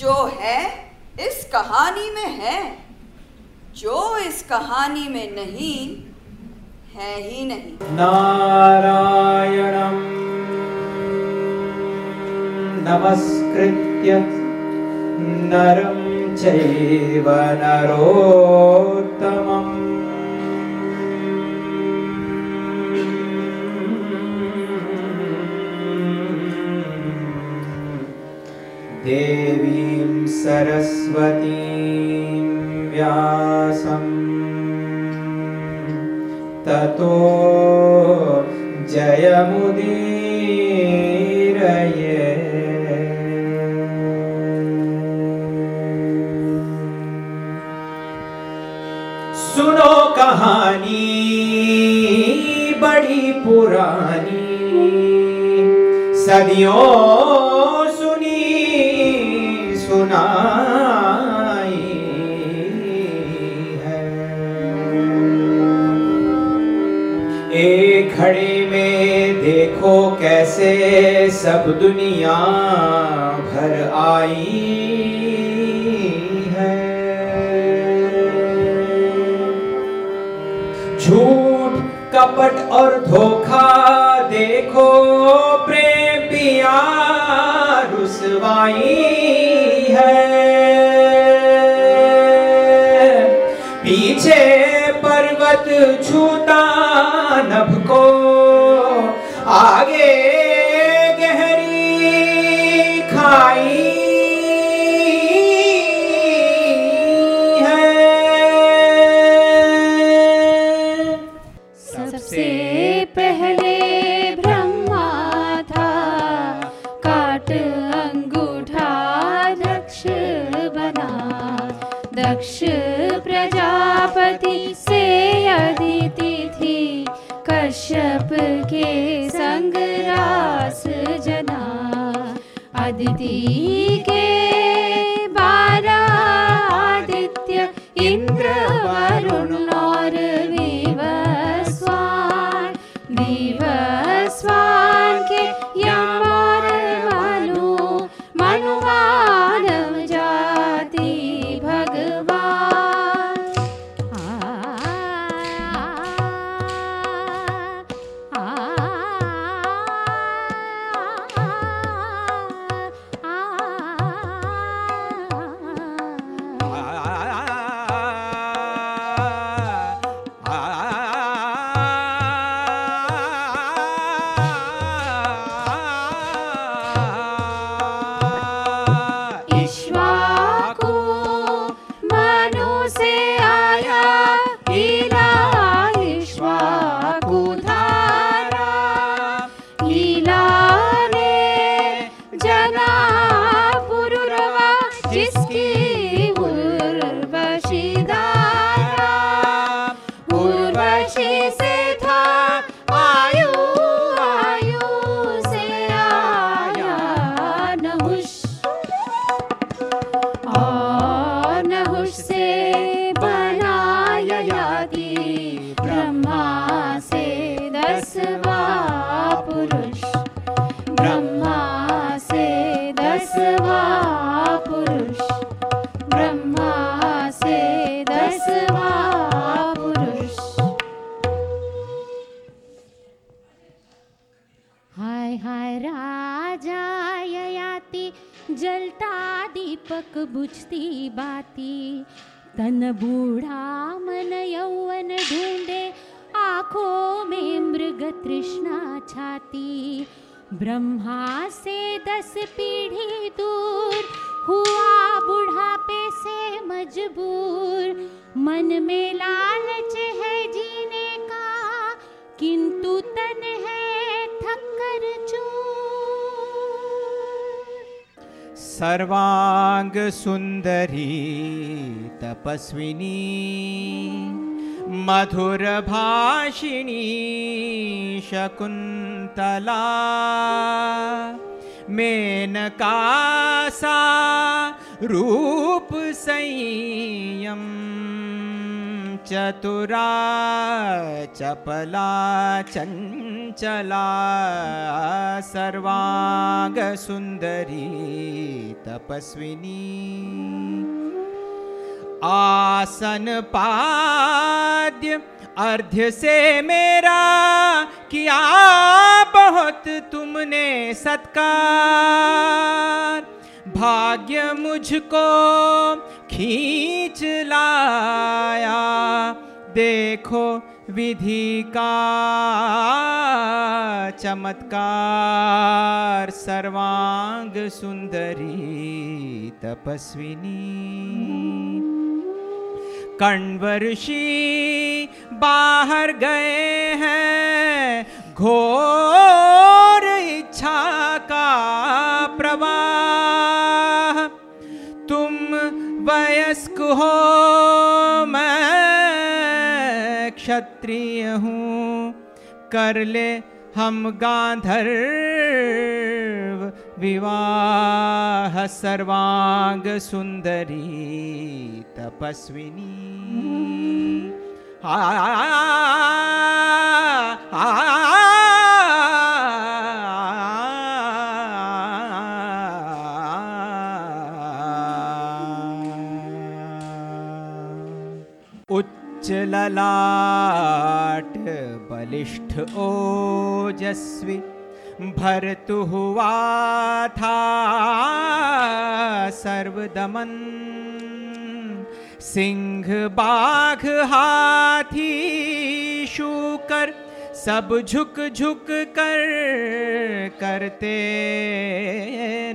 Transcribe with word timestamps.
जो 0.00 0.30
है, 0.40 0.66
इस 1.20 1.48
कहानी 1.52 2.10
में 2.14 2.30
है। 2.30 2.78
जो 3.76 4.16
इस 4.16 4.42
कहानी 4.42 5.08
में 5.08 5.34
नहीं, 5.34 6.02
है 6.94 7.22
ही 7.22 7.44
नहीं। 7.44 7.72
नारायणं 7.92 8.60
नमस्कृत्य 12.88 14.18
नरम 15.20 16.10
चैव 16.36 17.30
नरोत्तमम्। 17.64 18.70
देवीं 29.04 29.59
सरस्वतीं 30.40 32.36
व्यासम् 32.90 34.12
ततो 36.66 37.16
जयमुदीरये। 38.92 39.80
सुनो 49.44 49.94
कहानी 50.16 51.04
बड़ी 52.82 53.32
पुरानी। 53.44 54.46
सदियों 56.24 57.29
देखो 69.90 70.10
कैसे 70.20 71.30
सब 71.30 71.64
दुनिया 71.82 72.34
भर 73.46 73.72
आई 73.94 74.58
है? 76.56 76.76
झूठ, 80.98 81.80
कपट 82.14 82.70
और 82.70 83.04
धोखा 83.08 83.66
देखो, 84.30 84.88
प्रेम 85.66 86.22
पिया 86.30 86.78
रुसवाई 87.92 88.96
है। 89.90 90.40
पीछे 93.82 94.42
पर्वत 94.92 95.66
छूता 96.04 96.29
रास 129.76 130.82
जना 131.26 131.60
अदिति 132.86 134.04
के 134.08 134.59
पुरुष। 219.48 220.04
ब्रह्मा 220.90 222.18
से 222.18 222.92
दसवा 222.92 223.82
पुरुष। 224.68 225.18
ब्रह्मा 226.08 227.30
से 227.30 228.04
दसवा 228.04 229.14
पुरुष। 229.74 230.38
हाय 234.96 235.36
हाय 235.36 235.78
राजा 235.78 237.00
जलता 238.50 239.46
दीपक 239.46 240.18
बुझती 240.18 241.10
बाती। 241.10 242.04
तन 242.58 242.92
बूढ़ा 242.92 243.98
मन 243.98 244.32
यौवन 244.32 245.08
ढूंढे 245.08 245.89
आँखों 246.60 247.24
में 247.24 247.60
मृग 247.60 248.00
तृष्णा 248.24 248.78
छाती, 249.08 250.06
ब्रह्मा 250.54 251.48
से 251.48 251.98
दस 251.98 252.34
पीढ़ी 252.56 253.28
दूर, 253.38 253.94
हुआ 254.48 255.20
बुढ़ापे 255.20 256.02
से 256.16 256.60
मजबूर। 256.66 258.10
मन 258.36 258.82
में 258.82 259.14
लालच 259.14 259.96
है 260.20 260.46
जीने 260.52 261.16
का, 261.28 261.94
किंतु 262.40 263.00
तन 263.00 263.42
है 263.66 264.26
थक्कर 264.26 265.08
सर्वांग 268.56 269.96
सुंदरी 270.10 271.08
तपस्विनी 272.22 273.16
मधुरभाषिणी 275.06 277.02
शकुन्तला। 278.30 279.84
मेनका 281.90 282.98
सा 283.80 283.98
रूपसंयं 285.02 286.00
चतुरा 289.28 290.10
चपला 291.38 292.12
चञ्चला 292.72 294.08
सर्वाङ्गसुन्दरी 295.50 296.74
तपस्विनी। 298.86 299.84
आसन 302.24 303.40
पाद्य 303.54 305.20
अर्ध 305.58 306.10
से 306.10 306.62
मेरा 306.62 307.20
किया 308.10 308.40
बहुत 309.24 309.88
तुमने 310.12 310.94
सत्कार। 310.94 311.40
भाग्य 313.70 314.52
मुझको 314.52 315.26
खींच 316.30 317.22
लाया। 317.24 318.80
देखो 319.74 320.44
विधि 320.90 321.64
का 321.76 321.90
चमत्कार 324.10 326.30
सर्वांग 326.30 327.68
सुंदरी 327.68 329.52
तपस्विनी। 329.64 330.60
कण्वर्षि 333.20 334.28
बाहर 335.32 336.12
गए 336.12 336.94
हैं, 336.94 338.06
घोर 338.34 340.18
इच्छा 340.18 341.18
का 341.18 342.26
प्रवाह। 342.26 344.26
तुम 345.08 345.34
वयस्क 346.06 346.80
हो 346.80 348.19
क्षत्रिय 350.50 351.26
हूँ 351.42 352.12
कर 352.72 352.96
ले 353.06 353.28
हम 353.76 353.98
गांधर्व 354.22 354.80
विवाह 357.00 358.56
सर्वांग 358.66 359.86
सुंदरी 360.08 360.80
तपस्विनी 361.98 362.96
आ, 364.84 364.96
आ, 367.52 368.39
ललाट 379.32 381.38
बलिष्ठ 381.90 382.58
ओजस्वी, 382.60 384.36
भरतु 385.00 385.74
हुआ 385.74 387.08
था 387.08 387.38
सर्वदमन। 389.30 390.30
सिंह 392.20 393.08
बाघ 393.08 393.86
हाथी 393.86 395.10
शूकर, 396.06 396.92
सब 397.34 397.68
झुक 397.88 398.20
झुक 398.36 398.66
कर 398.70 400.28
करते 400.40 400.92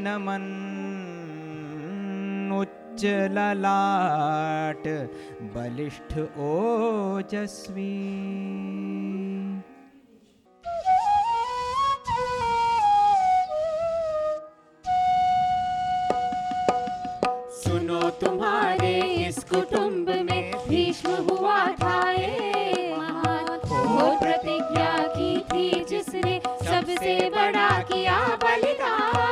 नमन। 0.01 0.64
उच्च 2.95 3.05
ललाट 3.35 4.85
बलिष्ठ 5.53 6.13
ओजस्वी। 6.39 7.95
सुनो 17.57 18.09
तुम्हारे 18.21 18.93
इस 19.27 19.43
कुटुंब 19.43 20.09
में 20.29 20.51
भीष्म 20.69 21.15
हुआ 21.29 21.59
था 21.81 21.93
प्रतिज्ञा 24.21 24.95
की 25.17 25.37
थी 25.51 25.83
जिसने 25.89 26.39
सबसे 26.63 27.29
बड़ा 27.29 27.69
किया 27.91 28.19
बलिदान। 28.43 29.24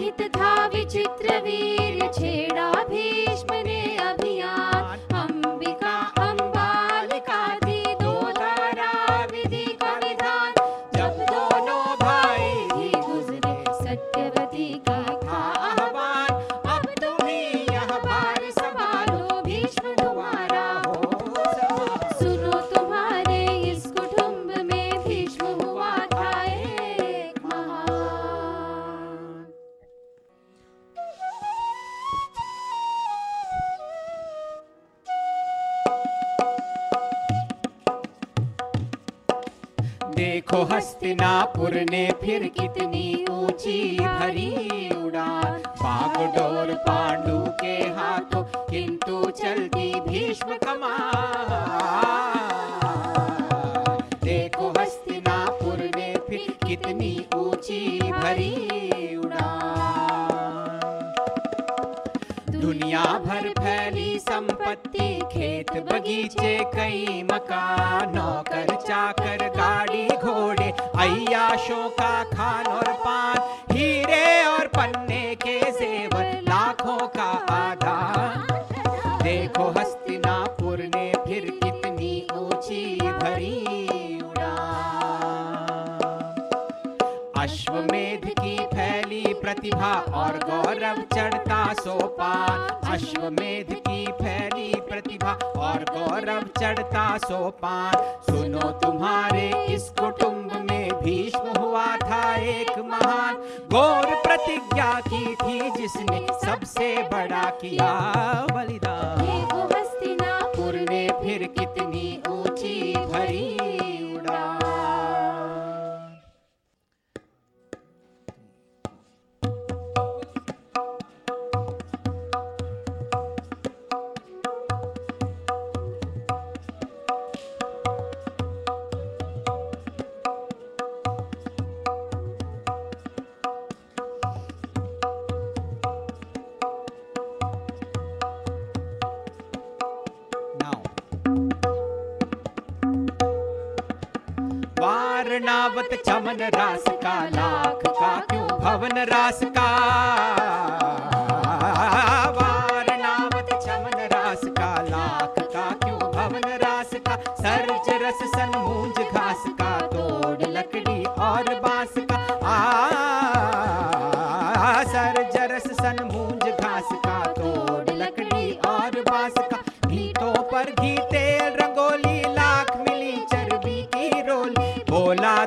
ी 0.00 0.10
तथा 0.20 0.50
विचित्रवे 0.74 1.89
ऊँची 43.60 43.98
भरी 44.00 44.88
उड़ान। 44.96 45.58
बागडोर 45.80 46.72
पांडु 46.84 47.38
के 47.60 47.74
हाथों, 47.96 48.42
किंतु 48.70 49.30
चलती 49.30 50.00
भीष्म 50.00 50.56
कमान 50.64 51.50
देखो 54.24 54.68
हस्तिनापुर 54.78 55.78
ने 55.96 56.14
फिर 56.28 56.46
कितनी 56.66 57.12
ऊँची 57.36 57.82
भरी 58.02 58.54
दुनिया 62.60 63.04
भर 63.24 63.48
फैली 63.58 64.18
संपत्ति, 64.18 65.08
खेत 65.32 65.70
बगीचे, 65.86 66.56
कई 66.74 67.22
मकान, 67.22 68.14
नौकर, 68.16 68.74
चाकर, 68.78 69.46
गाड़ी, 69.56 70.06
घोड़े 70.08 70.70
अयाशों 71.00 71.88
का 71.90 72.12
खान 72.32 72.66
और 72.66 72.92
अश्वमेध 87.40 88.24
की 88.40 88.56
फैली 88.66 89.34
प्रतिभा 89.34 89.92
और 90.14 90.36
गौरव 90.38 90.96
चढ़ता 91.14 91.72
सोपान 91.72 92.90
अश्वमेध 92.92 93.72
की 93.86 94.04
फैली 94.12 94.74
प्रतिभा 94.80 95.32
और 95.58 95.84
गौरव 95.90 96.42
चढ़ता 96.60 97.06
सोपान 97.18 97.92
सुनो 98.28 98.70
तुम्हारे 98.82 99.48
इस 99.74 99.88
कुटुंब 100.00 100.52
में 100.70 100.92
भीष्म 101.02 101.60
हुआ 101.60 101.86
था 101.96 102.22
एक 102.36 102.78
महान। 102.78 103.36
गौर 103.70 104.14
प्रतिज्ञा 104.26 104.92
की 105.08 105.24
थी 105.34 105.70
जिसने 105.76 106.26
सबसे 106.44 106.96
बड़ा 107.08 107.44
किया 107.62 107.92
बलिदान। 108.52 109.20
हस्तिनापुर 109.72 110.56
पुर 110.56 110.80
ने 110.80 111.06
फिर 111.22 111.46
कितनी 111.58 112.22
वारणावत 145.40 145.92
चमन 146.06 146.40
रास 146.54 146.84
का 147.02 147.12
लाख 147.34 147.82
का 147.88 148.08
क्यों 148.30 148.46
भवन 148.60 148.98
रास 149.08 149.40
का? 149.56 149.68
वारणावत 152.36 153.48
चमन 153.64 153.96
रास 154.12 154.42
का 154.58 154.70
लाख 154.90 155.34
का 155.54 155.64
क्यों 155.84 155.98
भवन 156.12 156.46
रास 156.64 156.90
का? 157.08 157.16
सर्ज 157.40 157.88
रस 158.04 158.20
सन 158.36 158.52
मूंज 158.58 158.98
घास 159.00 159.44
का, 159.60 159.72
तोड़ 159.86 160.48
लकड़ी 160.48 161.04
और 161.04 161.54
बाँस 161.62 161.94
का। 161.98 162.09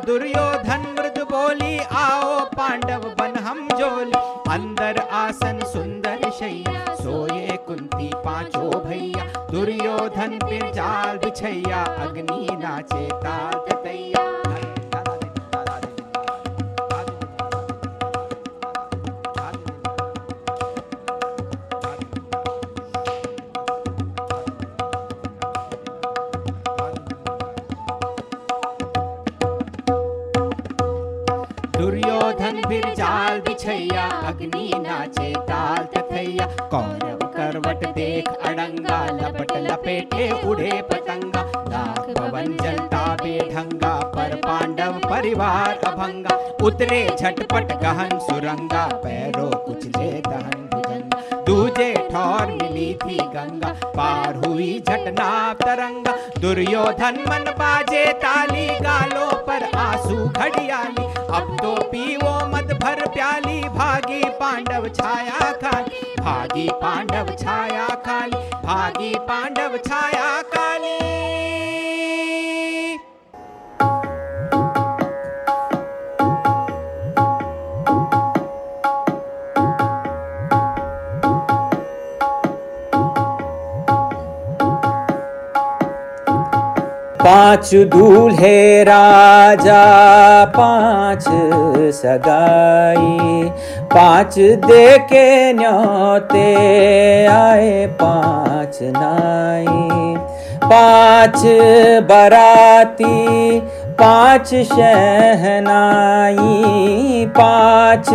दुर्योधन 0.05 0.81
मृद 0.97 1.19
बोली, 1.23 1.77
आओ 1.91 2.39
पांडव 2.45 3.03
बन 3.19 3.35
हम 3.39 3.67
जोली। 3.67 4.19
अंदर 4.53 4.97
आसन 5.11 5.59
सुंदर 5.63 6.29
शैया, 6.29 6.95
सोए 6.95 7.57
कुंती 7.67 8.09
पाँचों 8.15 8.69
भैया। 8.85 9.23
दुर्योधन 9.51 10.37
पे 10.43 10.59
जाल 10.71 11.17
बिछैया, 11.17 11.83
अग्नि 12.03 12.47
नाचे 12.63 13.07
ताल 13.15 13.62
परिवार 45.23 45.79
अभंगा। 45.87 46.35
उतरे 46.65 47.01
झटपट 47.19 47.71
गहन 47.81 48.09
सुरंगा। 48.19 48.85
पैरों 49.03 49.49
कुचले 49.57 50.09
दहन 50.21 50.65
भुजंगा। 50.73 51.37
दूजे 51.45 51.93
ठौर 52.11 52.51
मिली 52.51 52.87
थी 53.03 53.15
गंगा। 53.35 53.69
पार 53.85 54.35
हुई 54.35 54.83
झटना 54.89 55.29
तरंगा। 55.53 56.15
दुर्योधन 56.39 57.23
मन 57.29 57.45
बाजे 57.59 58.05
ताली। 58.23 58.67
गालों 58.79 59.29
पर 59.47 59.63
आँसू 59.77 60.27
घड़ियाली। 60.27 61.05
अब 61.37 61.55
तो 61.61 61.73
पीवो 61.83 62.35
मत 62.47 62.75
भर 62.83 63.05
प्याली। 63.07 63.59
भागी 63.69 64.21
पांडव 64.41 64.89
छाया 64.89 65.51
खाली। 65.63 66.03
भागी 66.19 66.67
पांडव 66.83 67.33
छाया 67.35 67.87
खाली। 68.05 68.43
भागी 68.67 69.13
पांडव 69.29 69.77
छाया 69.87 70.29
काली 70.55 71.02
पाँच 87.23 87.69
दूल्हे 87.93 88.83
राजा, 88.83 89.83
पाँच 90.55 91.23
सगाई, 91.95 93.49
पाँच 93.93 94.35
देके 94.65 95.53
न्योते 95.53 96.45
आए 97.31 97.85
पाँच 98.01 98.79
नाई, 98.97 100.15
पाँच 100.63 101.39
बराती, 102.11 103.59
पाँच 103.99 104.49
शहनाई, 104.73 106.45
पाँच 107.37 108.09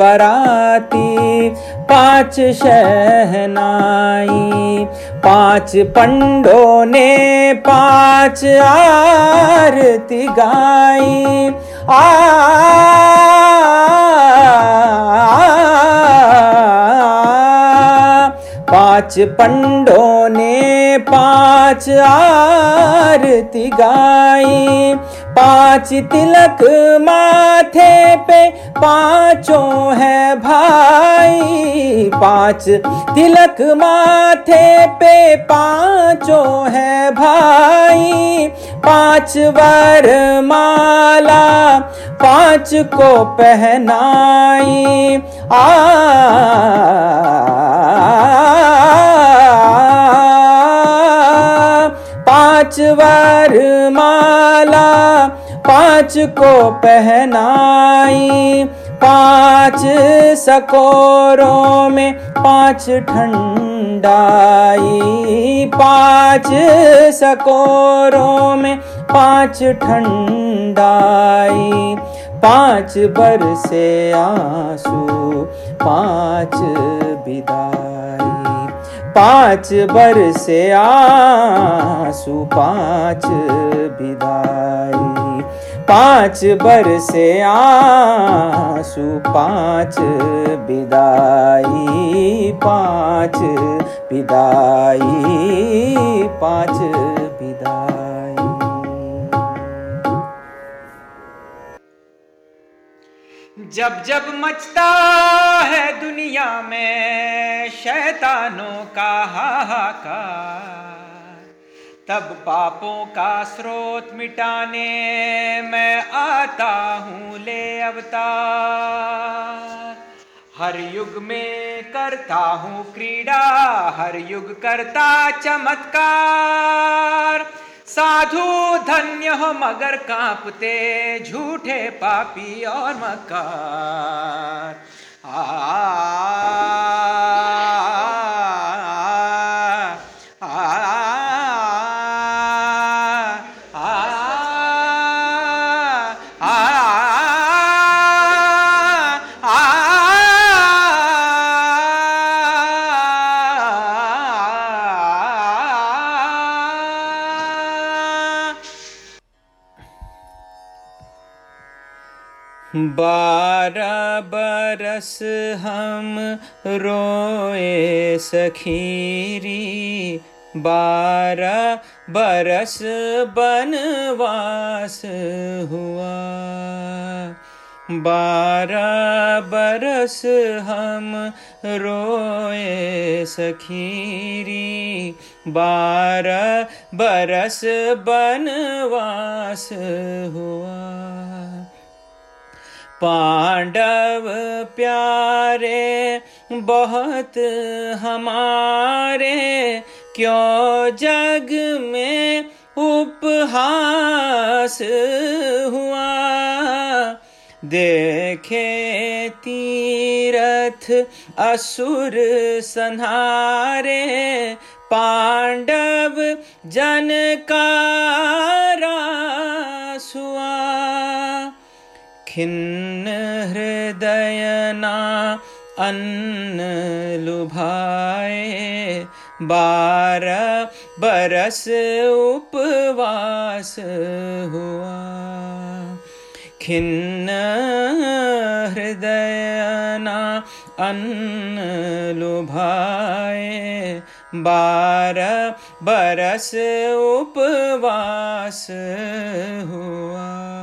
बराती 0.00 1.50
पाँच 1.90 2.34
शहनाई, 2.56 4.34
पाँच 5.24 5.72
पंडों 5.96 6.86
ने 6.86 7.52
पाँच 7.66 8.44
आरती 8.64 10.26
गाई। 10.28 11.52
आ, 11.90 12.00
पाँच 18.70 19.18
पंडों 19.38 20.28
ने 20.28 20.98
पाँच 21.08 21.88
आरती 21.90 23.68
गाई। 23.70 24.94
पाँच 25.30 25.88
तिलक 26.12 26.62
माथे 27.00 28.16
पे 28.16 28.40
पाँचों 28.78 29.94
है 29.96 30.36
भाई। 30.36 32.10
पाँच 32.14 32.64
तिलक 33.14 33.60
माथे 33.76 34.86
पे 35.00 35.36
पाँचों 35.36 36.70
है 36.70 37.10
भाई। 37.10 38.48
पाँच 38.86 39.36
वर 39.56 40.08
माला, 40.44 41.78
पाँच 42.22 42.70
को 42.94 43.24
पहनाई। 43.34 45.16
आ, 45.52 45.64
पाँच 52.26 52.80
वर 52.80 53.19
माला 53.90 54.90
पाँच 55.66 56.14
को 56.38 56.70
पहनाई, 56.82 58.64
पाँच 59.02 59.80
सकोरों 60.38 61.88
में 61.90 62.12
पाँच 62.38 62.84
ठंडाई, 63.08 64.90
पाँच 65.74 66.48
सकोरों 67.14 68.56
में 68.56 68.76
पाँच 69.12 69.62
ठंडाई, 69.82 71.70
पाँच 72.42 72.98
बरसे 73.18 74.12
आँसू, 74.12 75.44
पाँच 75.82 76.54
विदाई 77.26 78.69
पाँच 79.16 79.72
बरसे 79.92 80.60
आँसू, 80.72 82.44
पाँच 82.54 83.26
विदाई। 84.00 85.42
पाँच 85.90 86.44
बरसे 86.62 87.26
आँसू, 87.42 89.06
पाँच 89.26 89.98
विदाई। 90.68 92.52
पाँच 92.64 93.36
विदाई 94.12 95.08
पाँच 96.40 96.78
विदाई। 97.40 98.00
जब 103.74 104.02
जब 104.06 104.22
मचता 104.44 104.88
शैतानों 108.40 108.84
का 108.96 109.24
हाहाकार। 109.24 110.78
तब 112.08 112.34
पापों 112.46 113.04
का 113.06 113.44
स्रोत 113.44 114.10
मिटाने 114.14 115.62
मैं 115.62 116.10
आता 116.12 116.72
हूँ 116.98 117.38
ले 117.38 117.80
अवतार। 117.80 119.96
हर 120.58 120.78
युग 120.94 121.22
में 121.22 121.92
करता 121.92 122.38
हूँ 122.62 122.84
क्रीड़ा 122.94 123.42
हर 123.98 124.16
युग 124.30 124.50
करता 124.62 125.30
चमत्कार। 125.40 127.44
साधु 127.86 128.78
धन्य 128.86 129.28
हो 129.36 129.52
मगर 129.52 129.96
कांपते 130.08 130.74
झूठे 131.24 131.88
पापी 132.00 132.64
और 132.64 132.94
मकार। 132.94 134.74
आ, 135.24 135.42
बारह 162.90 164.20
बरस 164.20 165.18
हम 165.62 166.38
रोए 166.66 168.18
सखीरी। 168.18 170.20
बारह 170.56 171.78
बरस 172.10 172.78
बनवास 173.38 175.02
हुआ। 175.70 176.16
बारह 178.00 179.40
बरस 179.40 180.22
हम 180.60 181.32
रोए 181.64 183.24
सखीरी। 183.24 185.14
बारह 185.48 186.66
बरस 186.94 187.60
बनवास 188.08 189.68
हुआ 190.34 191.39
पांडव 193.02 194.28
प्यारे, 194.76 196.18
बहुत 196.52 197.38
हमारे, 198.00 199.80
क्यों 200.16 200.90
जग 200.90 201.78
में 201.80 202.44
उपहास 202.76 204.78
हुआ? 205.66 206.06
देखे 207.64 209.28
तीरथ 209.28 210.92
असुर 211.38 212.16
संहारे, 212.62 214.56
पांडव 214.90 216.20
जन 216.66 217.36
का 217.38 218.74
रास 218.78 220.12
हुआ। 220.16 220.50
खिन्न 222.40 223.06
हृदयना 223.52 224.92
अन्न 225.78 226.60
लुभाए 227.24 228.36
बारह 229.50 230.46
बरस 231.00 231.64
उपवास 232.12 233.74
हुआ। 234.54 234.96
खिन्न 236.62 237.28
हृदयना 238.74 240.18
अन्न 240.88 241.66
लुभाए 242.20 244.02
बारह 244.48 245.36
बरस 245.82 246.50
उपवास 247.04 248.66
हुआ। 249.72 250.59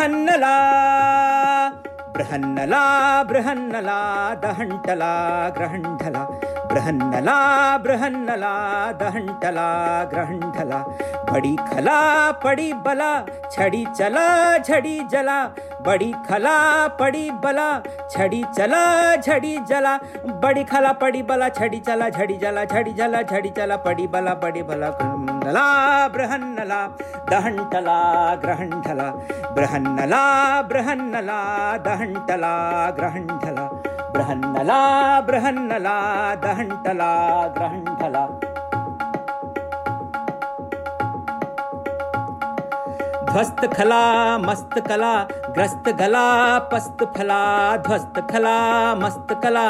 बृहन्नला 0.00 0.52
बृहन्नला 2.14 2.78
बृहन्नला 3.30 3.96
दहंटला 4.42 5.10
ग्रहंढला 5.56 6.22
बृहन्नला 6.72 7.76
बृहन्नला 7.76 8.92
दहंटला 8.92 10.04
ग्रहंढला 10.04 10.84
बड़ी 11.32 11.56
खला, 11.56 12.30
पड़ी 12.32 12.72
बला, 12.72 13.24
छड़ी 13.52 13.86
चला 13.96 14.58
झड़ी 14.58 15.00
जला। 15.04 15.44
बड़ी 15.86 16.14
खला, 16.28 16.88
पड़ी 16.88 17.30
बला, 17.30 17.80
छड़ी 18.10 18.44
चला 18.56 19.16
झड़ी 19.16 19.58
जला। 19.58 19.96
बड़ी 20.26 20.64
खला, 20.64 20.92
पड़ी 20.92 21.22
बला, 21.22 21.48
छड़ी 21.48 21.80
चला 21.80 22.08
झड़ी 22.08 22.36
जला 22.36 22.64
झड़ी 22.64 22.92
जला 22.92 23.22
झड़ी 23.22 23.50
चला, 23.50 23.76
पड़ी 23.76 24.06
बला 24.06 24.34
बड़ी 24.34 24.62
बला। 24.62 24.90
बृहन्नला 26.08 26.86
दहंटला 27.30 28.34
ग्रहंढला 28.34 29.10
बृहन्नला 29.54 30.62
बृहन्नला 30.62 31.76
दहंटला 31.76 32.90
ग्रहंढला 32.90 33.79
बृहन्नला 34.14 34.80
बृहन्नला 35.26 35.96
दहंटला 36.44 37.10
ग्रहंढला 37.56 38.26
ध्वस्त 43.30 43.64
खला 43.76 44.02
मस्त 44.44 44.78
कला 44.88 45.12
ग्रस्त 45.56 45.88
गला 45.98 46.22
पस्त 46.72 47.02
फला 47.16 47.40
ध्वस्त 47.86 48.18
खला 48.30 48.54
मस्त 49.02 49.32
कला 49.42 49.64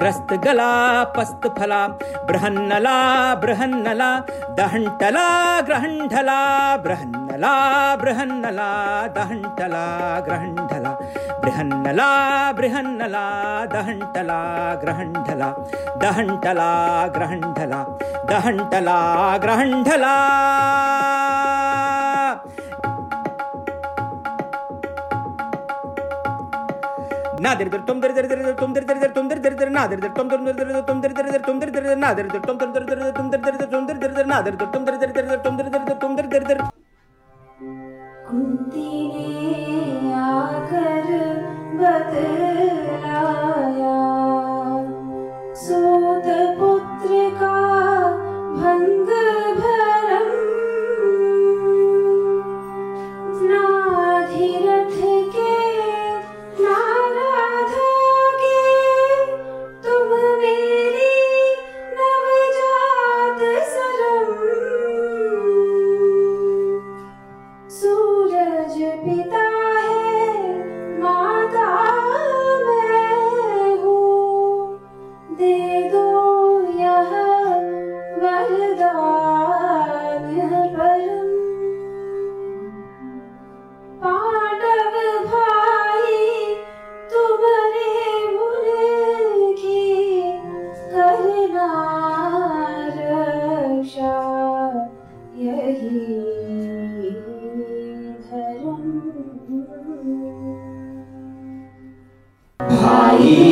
ग्रस्त 0.00 0.32
गला 0.44 0.68
पस्त 1.16 1.46
फला 1.58 1.86
बृहन्नला 2.28 2.96
बृहन्नला 3.42 4.10
दहंटला 4.58 5.26
ग्रहंढला 5.68 6.38
बृहन्नला 6.84 7.54
बृहन्नला 8.02 8.68
दहंटला 9.16 9.84
ಬೃಹನ್ನಲಾ 11.46 12.06
ಬೃಹನ್ನಲಾ 12.58 13.24
ದಹಂಟಲಾ 13.74 14.38
ಗ್ರಹಂಡಲ 14.82 15.42
ದಹಂಟಲಾ 16.02 16.68
ಗ್ರಹಂಡಲ 17.16 17.74
ದಹಂಟಲಾ 18.30 18.96
ಗ್ರಹಂಡಲಾ 19.44 20.14
ನಾದಿರ್ 27.44 27.70
ದಿರ್ 27.72 27.84
ತುಮ್ 27.88 28.00
ದಿರ್ 28.02 28.14
ದಿರ್ 28.16 28.28
ದಿರ್ 28.30 28.42
ತುಮ್ 28.60 28.72
ದಿರ್ 28.74 28.86
ದಿರ್ 28.88 29.00
ದಿರ್ 29.00 29.12
ತುಮ್ 29.16 29.28
ದಿರ್ 29.30 29.42
ದಿರ್ 29.44 29.56
ದಿರ್ 29.60 29.72
ನಾದಿರ್ 29.72 30.00
ದಿರ್ 30.04 30.14
ತುಮ್ 30.18 30.30
ದಿರ್ 30.30 30.42
ದಿರ್ 30.48 30.56
ದಿರ್ 30.60 30.84
ತುಮ್ 30.88 31.00
ದಿರ್ 31.02 31.14
ದಿರ್ 31.16 31.30
ದಿರ್ 31.30 31.44
ತುಮ್ 31.46 31.60
ದಿರ್ 31.60 31.72
ದಿರ್ 31.74 31.86
ದಿರ್ 31.86 32.00
ನಾದಿರ್ 32.04 32.30
ದಿರ್ 32.32 32.44
ತುಮ್ 32.48 32.58
ದಿರ್ 32.58 32.72
ದಿರ್ 32.76 32.98
ದಿರ್ 33.02 33.14
ತುಮ್ 33.18 33.30
ದಿರ್ 33.32 33.44
ದಿರ್ 33.46 33.58
ದಿರ್ 33.60 33.70
ತುಮ್ 33.74 33.86
ದಿರ್ 33.88 34.00
ದಿರ್ 34.02 34.16
ದಿರ್ 34.18 34.28
ನಾದಿರ್ 34.32 34.56
ದಿರ್ 34.58 34.72
ತುಮ್ 34.74 34.86
ದಿರ್ 34.88 34.98
ದಿರ್ 35.02 35.12
ದಿರ್ 35.20 35.42
ತುಮ್ 35.44 35.56
ದಿರ್ 35.58 35.68
ದಿರ್ 35.68 35.86
ದಿರ್ 35.86 36.00
ತುಮ್ 36.02 36.16
ದಿರ್ 36.18 36.28
ದಿರ್ 36.28 36.28
ದಿರ್ 36.28 36.48
ತುಮ್ 36.48 36.48
ದಿರ್ 36.48 36.48
ದಿರ್ 36.48 36.48
ದಿರ್ 36.50 36.75
Rainha. 102.58 103.45